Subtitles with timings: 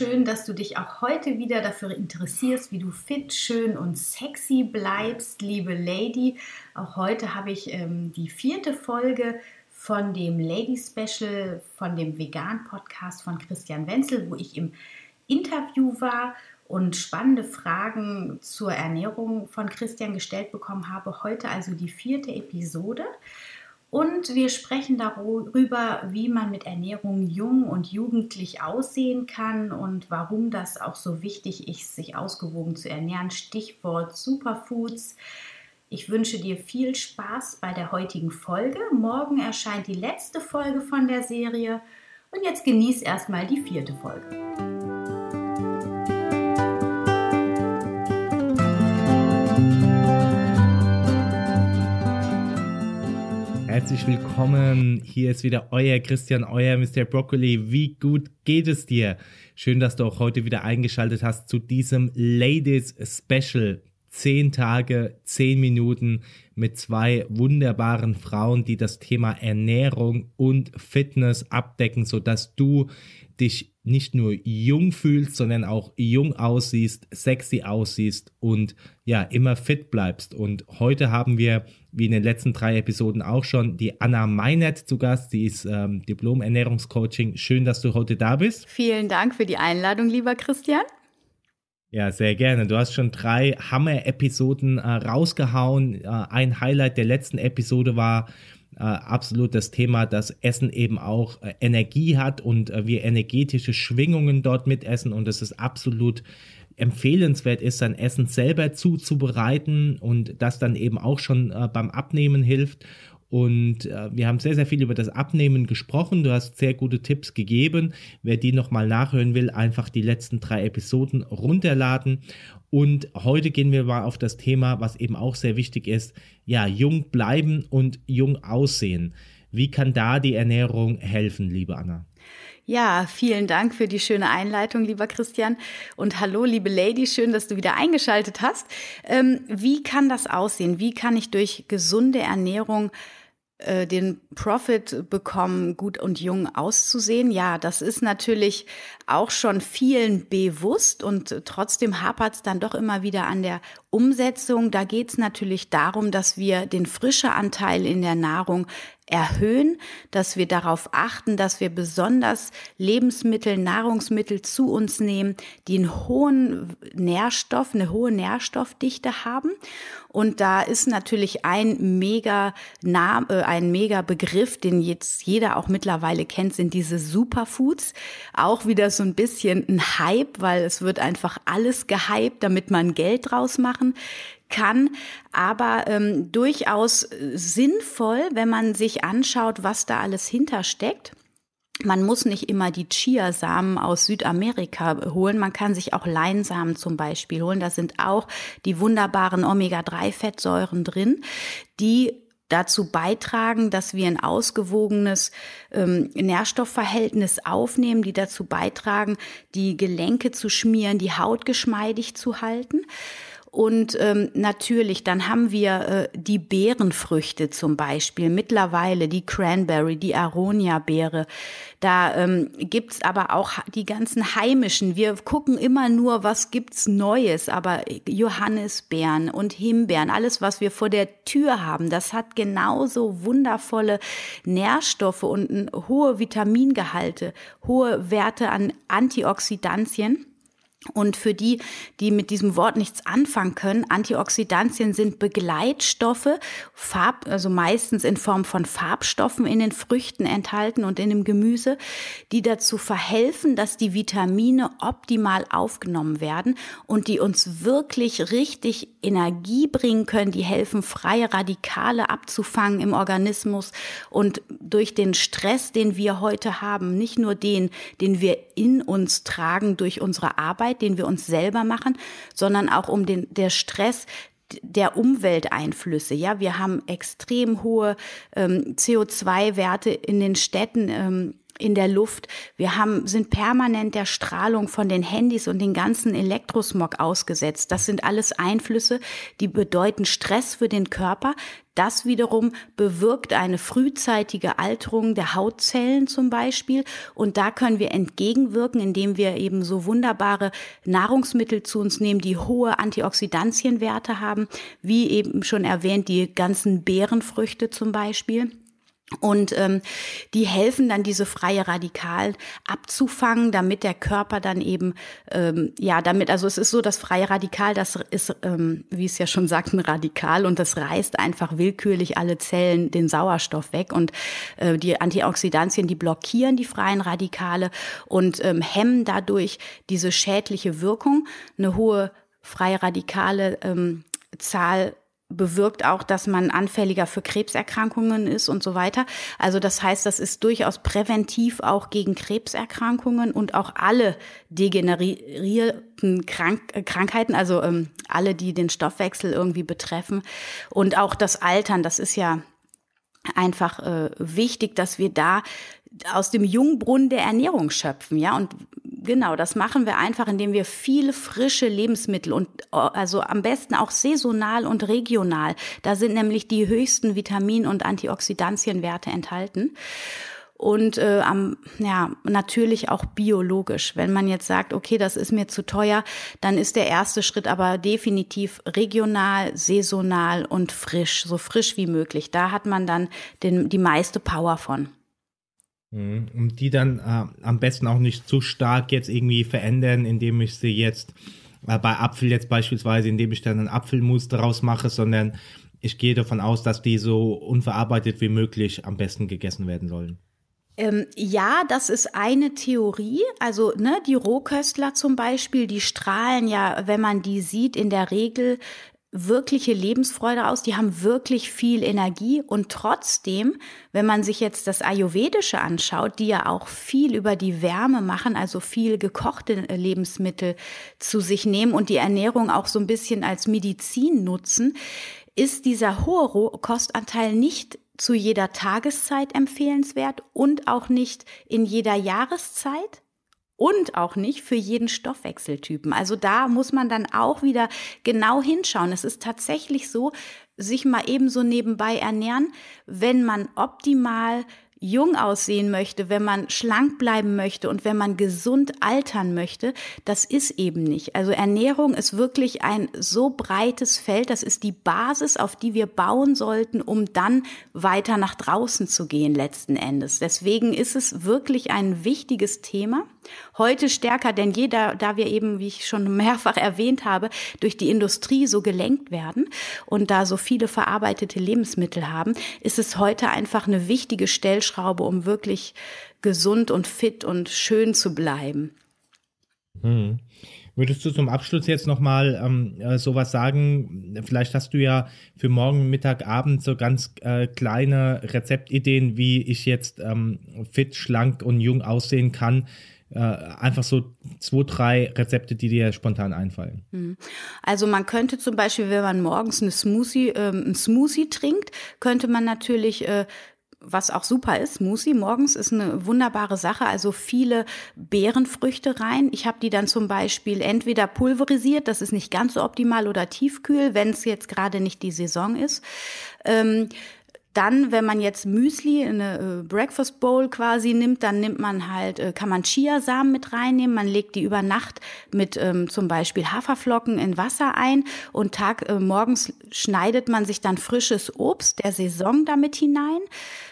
[0.00, 4.64] Schön, dass du dich auch heute wieder dafür interessierst, wie du fit, schön und sexy
[4.64, 6.38] bleibst, liebe Lady.
[6.72, 9.38] Auch heute habe ich ähm, die vierte Folge
[9.70, 14.72] von dem Lady Special, von dem Vegan Podcast von Christian Wenzel, wo ich im
[15.26, 16.34] Interview war
[16.66, 21.22] und spannende Fragen zur Ernährung von Christian gestellt bekommen habe.
[21.24, 23.04] Heute also die vierte Episode.
[23.90, 30.50] Und wir sprechen darüber, wie man mit Ernährung jung und jugendlich aussehen kann und warum
[30.50, 33.32] das auch so wichtig ist, sich ausgewogen zu ernähren.
[33.32, 35.16] Stichwort Superfoods.
[35.88, 38.78] Ich wünsche dir viel Spaß bei der heutigen Folge.
[38.92, 41.80] Morgen erscheint die letzte Folge von der Serie.
[42.30, 44.79] Und jetzt genieß erstmal die vierte Folge.
[53.80, 55.00] Herzlich willkommen.
[55.02, 57.06] Hier ist wieder euer Christian, euer Mr.
[57.06, 57.72] Broccoli.
[57.72, 59.16] Wie gut geht es dir?
[59.54, 63.82] Schön, dass du auch heute wieder eingeschaltet hast zu diesem Ladies Special.
[64.06, 66.20] Zehn Tage, zehn Minuten
[66.54, 72.90] mit zwei wunderbaren Frauen, die das Thema Ernährung und Fitness abdecken, sodass du
[73.40, 79.90] dich nicht nur jung fühlst, sondern auch jung aussiehst, sexy aussiehst und ja, immer fit
[79.90, 80.34] bleibst.
[80.34, 84.78] Und heute haben wir, wie in den letzten drei Episoden auch schon, die Anna Meinert
[84.78, 85.30] zu Gast.
[85.30, 87.36] Sie ist ähm, Diplom-Ernährungscoaching.
[87.36, 88.68] Schön, dass du heute da bist.
[88.68, 90.82] Vielen Dank für die Einladung, lieber Christian.
[91.92, 92.68] Ja, sehr gerne.
[92.68, 96.04] Du hast schon drei Hammer-Episoden äh, rausgehauen.
[96.04, 98.28] Äh, ein Highlight der letzten Episode war
[98.80, 103.74] äh, absolut das Thema, dass Essen eben auch äh, Energie hat und äh, wir energetische
[103.74, 106.22] Schwingungen dort mitessen und es ist absolut
[106.76, 112.42] empfehlenswert ist, sein Essen selber zuzubereiten und das dann eben auch schon äh, beim Abnehmen
[112.42, 112.86] hilft.
[113.28, 116.24] Und äh, wir haben sehr, sehr viel über das Abnehmen gesprochen.
[116.24, 117.92] Du hast sehr gute Tipps gegeben.
[118.22, 122.22] Wer die nochmal nachhören will, einfach die letzten drei Episoden runterladen.
[122.70, 126.14] Und heute gehen wir mal auf das Thema, was eben auch sehr wichtig ist.
[126.44, 129.14] Ja, jung bleiben und jung aussehen.
[129.50, 132.06] Wie kann da die Ernährung helfen, liebe Anna?
[132.66, 135.56] Ja, vielen Dank für die schöne Einleitung, lieber Christian.
[135.96, 138.66] Und hallo, liebe Lady, schön, dass du wieder eingeschaltet hast.
[139.02, 140.78] Ähm, wie kann das aussehen?
[140.78, 142.92] Wie kann ich durch gesunde Ernährung
[143.66, 147.30] äh, den Profit bekommen, gut und jung auszusehen.
[147.30, 148.66] Ja, das ist natürlich
[149.06, 154.70] auch schon vielen bewusst und trotzdem hapert es dann doch immer wieder an der Umsetzung.
[154.70, 158.66] Da geht es natürlich darum, dass wir den frische Anteil in der Nahrung
[159.10, 159.78] erhöhen,
[160.10, 165.36] dass wir darauf achten, dass wir besonders Lebensmittel, Nahrungsmittel zu uns nehmen,
[165.68, 169.50] die einen hohen Nährstoff, eine hohe Nährstoffdichte haben.
[170.12, 172.52] Und da ist natürlich ein mega
[172.82, 177.94] Name, äh, ein mega Begriff, den jetzt jeder auch mittlerweile kennt, sind diese Superfoods.
[178.34, 182.94] Auch wieder so ein bisschen ein Hype, weil es wird einfach alles gehypt, damit man
[182.94, 183.94] Geld draus machen
[184.48, 184.90] kann,
[185.32, 191.12] aber ähm, durchaus sinnvoll, wenn man sich anschaut, was da alles hintersteckt.
[191.82, 195.38] Man muss nicht immer die Chiasamen aus Südamerika holen.
[195.38, 197.60] Man kann sich auch Leinsamen zum Beispiel holen.
[197.60, 198.28] Da sind auch
[198.66, 201.22] die wunderbaren Omega-3-Fettsäuren drin,
[201.78, 202.12] die
[202.50, 205.30] dazu beitragen, dass wir ein ausgewogenes
[205.70, 209.16] ähm, Nährstoffverhältnis aufnehmen, die dazu beitragen,
[209.54, 212.82] die Gelenke zu schmieren, die Haut geschmeidig zu halten.
[213.52, 220.14] Und ähm, natürlich, dann haben wir äh, die Beerenfrüchte zum Beispiel, mittlerweile die Cranberry, die
[220.14, 221.26] Aronia-Beere.
[221.80, 224.94] Da ähm, gibt's aber auch die ganzen heimischen.
[224.94, 230.88] Wir gucken immer nur, was gibt's Neues, aber Johannisbeeren und Himbeeren, alles, was wir vor
[230.88, 233.98] der Tür haben, das hat genauso wundervolle
[234.44, 237.34] Nährstoffe und hohe Vitamingehalte,
[237.66, 240.29] hohe Werte an Antioxidantien.
[240.94, 241.60] Und für die,
[242.00, 246.38] die mit diesem Wort nichts anfangen können, Antioxidantien sind Begleitstoffe,
[246.72, 251.76] Farb, also meistens in Form von Farbstoffen in den Früchten enthalten und in dem Gemüse,
[252.32, 256.56] die dazu verhelfen, dass die Vitamine optimal aufgenommen werden
[256.86, 263.72] und die uns wirklich richtig Energie bringen können, die helfen, freie Radikale abzufangen im Organismus
[264.08, 267.68] und durch den Stress, den wir heute haben, nicht nur den,
[268.00, 271.98] den wir in uns tragen durch unsere Arbeit, Arbeit, den wir uns selber machen,
[272.34, 274.06] sondern auch um den, der Stress,
[274.62, 276.14] der Umwelteinflüsse.
[276.14, 277.96] Ja, wir haben extrem hohe
[278.34, 280.88] ähm, CO2-Werte in den Städten.
[280.88, 282.28] Ähm, in der Luft.
[282.56, 287.72] Wir haben, sind permanent der Strahlung von den Handys und den ganzen Elektrosmog ausgesetzt.
[287.72, 289.00] Das sind alles Einflüsse,
[289.40, 291.34] die bedeuten Stress für den Körper.
[291.74, 296.84] Das wiederum bewirkt eine frühzeitige Alterung der Hautzellen zum Beispiel.
[297.14, 300.50] Und da können wir entgegenwirken, indem wir eben so wunderbare
[300.84, 304.48] Nahrungsmittel zu uns nehmen, die hohe Antioxidantienwerte haben,
[304.82, 308.50] wie eben schon erwähnt, die ganzen Beerenfrüchte zum Beispiel.
[309.18, 309.82] Und ähm,
[310.34, 312.34] die helfen dann, diese freie Radikal
[312.66, 314.94] abzufangen, damit der Körper dann eben,
[315.32, 319.18] ähm, ja, damit, also es ist so, das freie Radikal, das ist, ähm, wie es
[319.18, 323.92] ja schon sagt, ein Radikal und das reißt einfach willkürlich alle Zellen den Sauerstoff weg.
[323.92, 324.12] Und
[324.58, 327.70] äh, die Antioxidantien, die blockieren die freien Radikale
[328.06, 329.58] und ähm, hemmen dadurch
[329.88, 331.26] diese schädliche Wirkung.
[331.58, 334.04] Eine hohe freie Radikale ähm,
[334.38, 334.94] Zahl
[335.30, 339.06] bewirkt auch, dass man anfälliger für Krebserkrankungen ist und so weiter.
[339.38, 344.16] Also das heißt, das ist durchaus präventiv auch gegen Krebserkrankungen und auch alle
[344.50, 350.22] degenerierten Krank äh, Krankheiten, also ähm, alle, die den Stoffwechsel irgendwie betreffen.
[350.68, 352.42] Und auch das Altern, das ist ja
[353.34, 355.42] einfach äh, wichtig, dass wir da
[356.12, 358.36] aus dem Jungbrunnen der Ernährung schöpfen, ja.
[358.36, 358.54] Und
[359.02, 363.90] genau, das machen wir einfach, indem wir viele frische Lebensmittel und also am besten auch
[363.90, 365.54] saisonal und regional.
[365.82, 369.72] Da sind nämlich die höchsten Vitamin- und Antioxidantienwerte enthalten
[370.60, 373.96] und äh, am, ja, natürlich auch biologisch.
[373.96, 376.04] Wenn man jetzt sagt, okay, das ist mir zu teuer,
[376.42, 382.30] dann ist der erste Schritt aber definitiv regional, saisonal und frisch, so frisch wie möglich.
[382.30, 383.08] Da hat man dann
[383.42, 384.90] den, die meiste Power von.
[385.90, 386.28] Mhm.
[386.34, 390.54] Und die dann äh, am besten auch nicht zu stark jetzt irgendwie verändern, indem ich
[390.54, 391.14] sie jetzt
[391.66, 395.34] äh, bei Apfel jetzt beispielsweise, indem ich dann einen Apfelmus daraus mache, sondern
[395.80, 400.18] ich gehe davon aus, dass die so unverarbeitet wie möglich am besten gegessen werden sollen.
[400.76, 403.20] Ähm, ja, das ist eine Theorie.
[403.38, 408.10] Also ne, die Rohköstler zum Beispiel, die strahlen ja, wenn man die sieht, in der
[408.10, 408.58] Regel
[409.12, 412.42] wirkliche Lebensfreude aus, die haben wirklich viel Energie.
[412.46, 413.56] Und trotzdem,
[413.92, 418.36] wenn man sich jetzt das Ayurvedische anschaut, die ja auch viel über die Wärme machen,
[418.36, 420.54] also viel gekochte Lebensmittel
[420.98, 424.76] zu sich nehmen und die Ernährung auch so ein bisschen als Medizin nutzen,
[425.34, 433.02] ist dieser hohe Rohkostanteil nicht zu jeder Tageszeit empfehlenswert und auch nicht in jeder Jahreszeit
[433.60, 435.92] und auch nicht für jeden Stoffwechseltypen.
[435.92, 437.68] Also da muss man dann auch wieder
[438.04, 438.90] genau hinschauen.
[438.90, 440.12] Es ist tatsächlich so,
[440.56, 442.54] sich mal ebenso nebenbei ernähren,
[442.86, 444.46] wenn man optimal
[444.82, 449.74] jung aussehen möchte, wenn man schlank bleiben möchte und wenn man gesund altern möchte,
[450.06, 451.14] das ist eben nicht.
[451.14, 455.84] Also Ernährung ist wirklich ein so breites Feld, das ist die Basis, auf die wir
[455.84, 457.42] bauen sollten, um dann
[457.74, 460.18] weiter nach draußen zu gehen letzten Endes.
[460.18, 463.04] Deswegen ist es wirklich ein wichtiges Thema.
[463.58, 467.28] Heute stärker denn je, da, da wir eben, wie ich schon mehrfach erwähnt habe,
[467.60, 469.50] durch die Industrie so gelenkt werden
[469.84, 474.69] und da so viele verarbeitete Lebensmittel haben, ist es heute einfach eine wichtige Stellschraube,
[475.04, 475.74] um wirklich
[476.22, 478.72] gesund und fit und schön zu bleiben.
[479.82, 480.18] Hm.
[480.76, 484.18] Würdest du zum Abschluss jetzt nochmal ähm, äh, sowas sagen?
[484.24, 489.66] Vielleicht hast du ja für morgen, Mittag, Abend so ganz äh, kleine Rezeptideen, wie ich
[489.66, 490.38] jetzt ähm,
[490.70, 492.66] fit, schlank und jung aussehen kann.
[493.12, 496.84] Äh, einfach so zwei, drei Rezepte, die dir spontan einfallen.
[496.92, 497.16] Hm.
[497.60, 502.28] Also man könnte zum Beispiel, wenn man morgens eine Smoothie, ähm, einen Smoothie trinkt, könnte
[502.28, 503.26] man natürlich äh,
[503.80, 506.84] was auch super ist, Smoothie morgens ist eine wunderbare Sache.
[506.84, 507.64] Also viele
[507.96, 509.30] Beerenfrüchte rein.
[509.32, 513.30] Ich habe die dann zum Beispiel entweder pulverisiert, das ist nicht ganz so optimal, oder
[513.30, 515.82] tiefkühl, wenn es jetzt gerade nicht die Saison ist.
[516.44, 516.90] Ähm,
[517.52, 522.20] Dann, wenn man jetzt Müsli, eine äh, Breakfast Bowl quasi nimmt, dann nimmt man halt,
[522.20, 523.94] äh, kann man Chiasamen mit reinnehmen.
[523.94, 525.00] Man legt die über Nacht
[525.32, 530.60] mit ähm, zum Beispiel Haferflocken in Wasser ein und Tag äh, morgens schneidet man sich
[530.60, 533.20] dann frisches Obst der Saison damit hinein.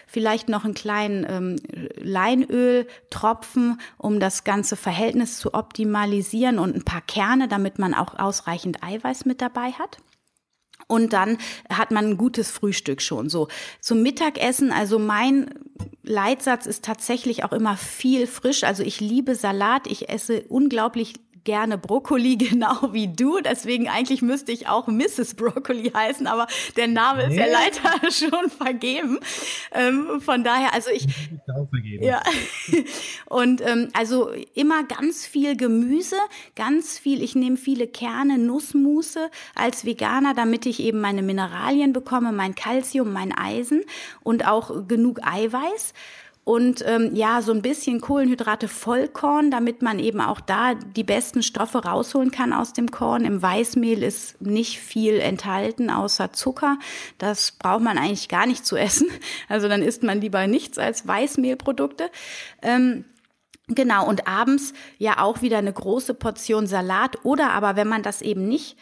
[0.07, 1.55] Vielleicht noch einen kleinen ähm,
[1.95, 8.83] Leinöltropfen, um das ganze Verhältnis zu optimalisieren und ein paar Kerne, damit man auch ausreichend
[8.83, 9.99] Eiweiß mit dabei hat
[10.89, 11.37] und dann
[11.69, 13.29] hat man ein gutes Frühstück schon.
[13.29, 13.47] So
[13.79, 15.53] zum Mittagessen, also mein
[16.03, 18.63] Leitsatz ist tatsächlich auch immer viel frisch.
[18.63, 21.13] Also ich liebe Salat, ich esse unglaublich
[21.49, 23.39] gerne Brokkoli, genau wie du.
[23.39, 25.33] Deswegen eigentlich müsste ich auch Mrs.
[25.33, 26.45] Broccoli heißen, aber
[26.77, 29.19] der Name ist ja leider schon vergeben.
[29.71, 31.07] Ähm, von daher, also ich.
[32.01, 32.21] Ja.
[33.25, 36.17] Und ähm, also immer ganz viel Gemüse,
[36.55, 37.23] ganz viel.
[37.23, 43.11] Ich nehme viele Kerne, Nussmusse als Veganer, damit ich eben meine Mineralien bekomme, mein Kalzium,
[43.11, 43.81] mein Eisen
[44.21, 45.93] und auch genug Eiweiß
[46.49, 51.43] und ähm, ja, so ein bisschen Kohlenhydrate Vollkorn, damit man eben auch da die besten
[51.43, 53.23] Stoffe rausholen kann aus dem Korn.
[53.23, 56.79] Im Weißmehl ist nicht viel enthalten außer Zucker.
[57.19, 59.09] Das braucht man eigentlich gar nicht zu essen.
[59.47, 62.09] Also dann isst man lieber nichts als Weißmehlprodukte.
[62.63, 63.05] Ähm,
[63.67, 68.23] Genau, und abends ja auch wieder eine große Portion Salat oder aber wenn man das
[68.23, 68.75] eben nicht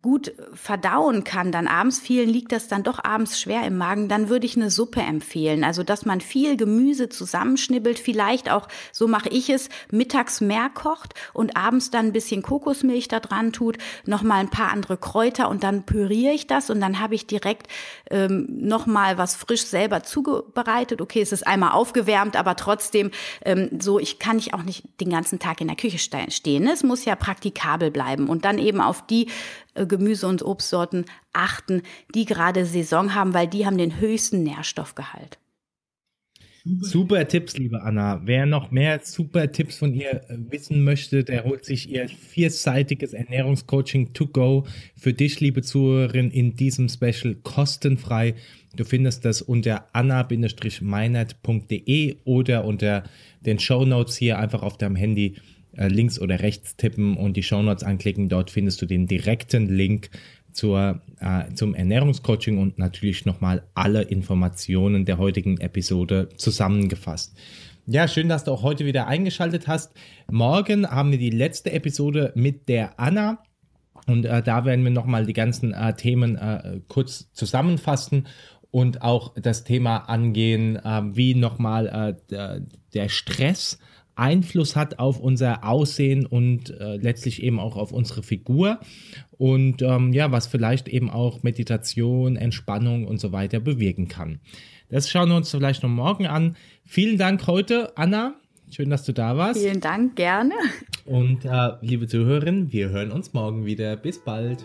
[0.00, 4.28] gut verdauen kann, dann abends, vielen liegt das dann doch abends schwer im Magen, dann
[4.28, 5.64] würde ich eine Suppe empfehlen.
[5.64, 11.14] Also, dass man viel Gemüse zusammenschnibbelt, vielleicht auch, so mache ich es, mittags mehr kocht
[11.32, 15.64] und abends dann ein bisschen Kokosmilch da dran tut, nochmal ein paar andere Kräuter und
[15.64, 17.66] dann püriere ich das und dann habe ich direkt
[18.08, 21.00] ähm, nochmal was frisch selber zubereitet.
[21.00, 23.10] Okay, es ist einmal aufgewärmt, aber trotzdem
[23.44, 26.62] ähm, so, ich kann nicht auch nicht den ganzen Tag in der Küche stehen.
[26.62, 26.72] Ne?
[26.72, 29.26] Es muss ja praktikabel bleiben und dann eben auf die
[29.86, 31.82] Gemüse- und Obstsorten achten,
[32.14, 35.38] die gerade Saison haben, weil die haben den höchsten Nährstoffgehalt.
[36.80, 38.20] Super Tipps, liebe Anna.
[38.24, 43.14] Wer noch mehr super Tipps von ihr äh, wissen möchte, der holt sich ihr vierseitiges
[43.14, 48.34] Ernährungscoaching to go für dich, liebe Zuhörerin, in diesem Special kostenfrei.
[48.76, 53.04] Du findest das unter anna-meinert.de oder unter
[53.40, 55.40] den Show Notes hier einfach auf deinem Handy äh,
[55.86, 58.28] links oder rechts tippen und die Shownotes anklicken.
[58.28, 60.10] Dort findest du den direkten Link
[60.52, 67.36] zur, äh, zum Ernährungscoaching und natürlich nochmal alle Informationen der heutigen Episode zusammengefasst.
[67.86, 69.92] Ja, schön, dass du auch heute wieder eingeschaltet hast.
[70.30, 73.38] Morgen haben wir die letzte Episode mit der Anna.
[74.06, 78.26] Und äh, da werden wir nochmal die ganzen äh, Themen äh, kurz zusammenfassen
[78.70, 82.60] und auch das Thema angehen, äh, wie nochmal äh,
[82.94, 83.78] der Stress
[84.18, 88.80] Einfluss hat auf unser Aussehen und äh, letztlich eben auch auf unsere Figur
[89.38, 94.40] und ähm, ja, was vielleicht eben auch Meditation, Entspannung und so weiter bewirken kann.
[94.90, 96.56] Das schauen wir uns vielleicht noch morgen an.
[96.84, 98.34] Vielen Dank heute, Anna.
[98.70, 99.60] Schön, dass du da warst.
[99.60, 100.54] Vielen Dank, gerne.
[101.04, 103.96] Und äh, liebe Zuhörerinnen, wir hören uns morgen wieder.
[103.96, 104.64] Bis bald.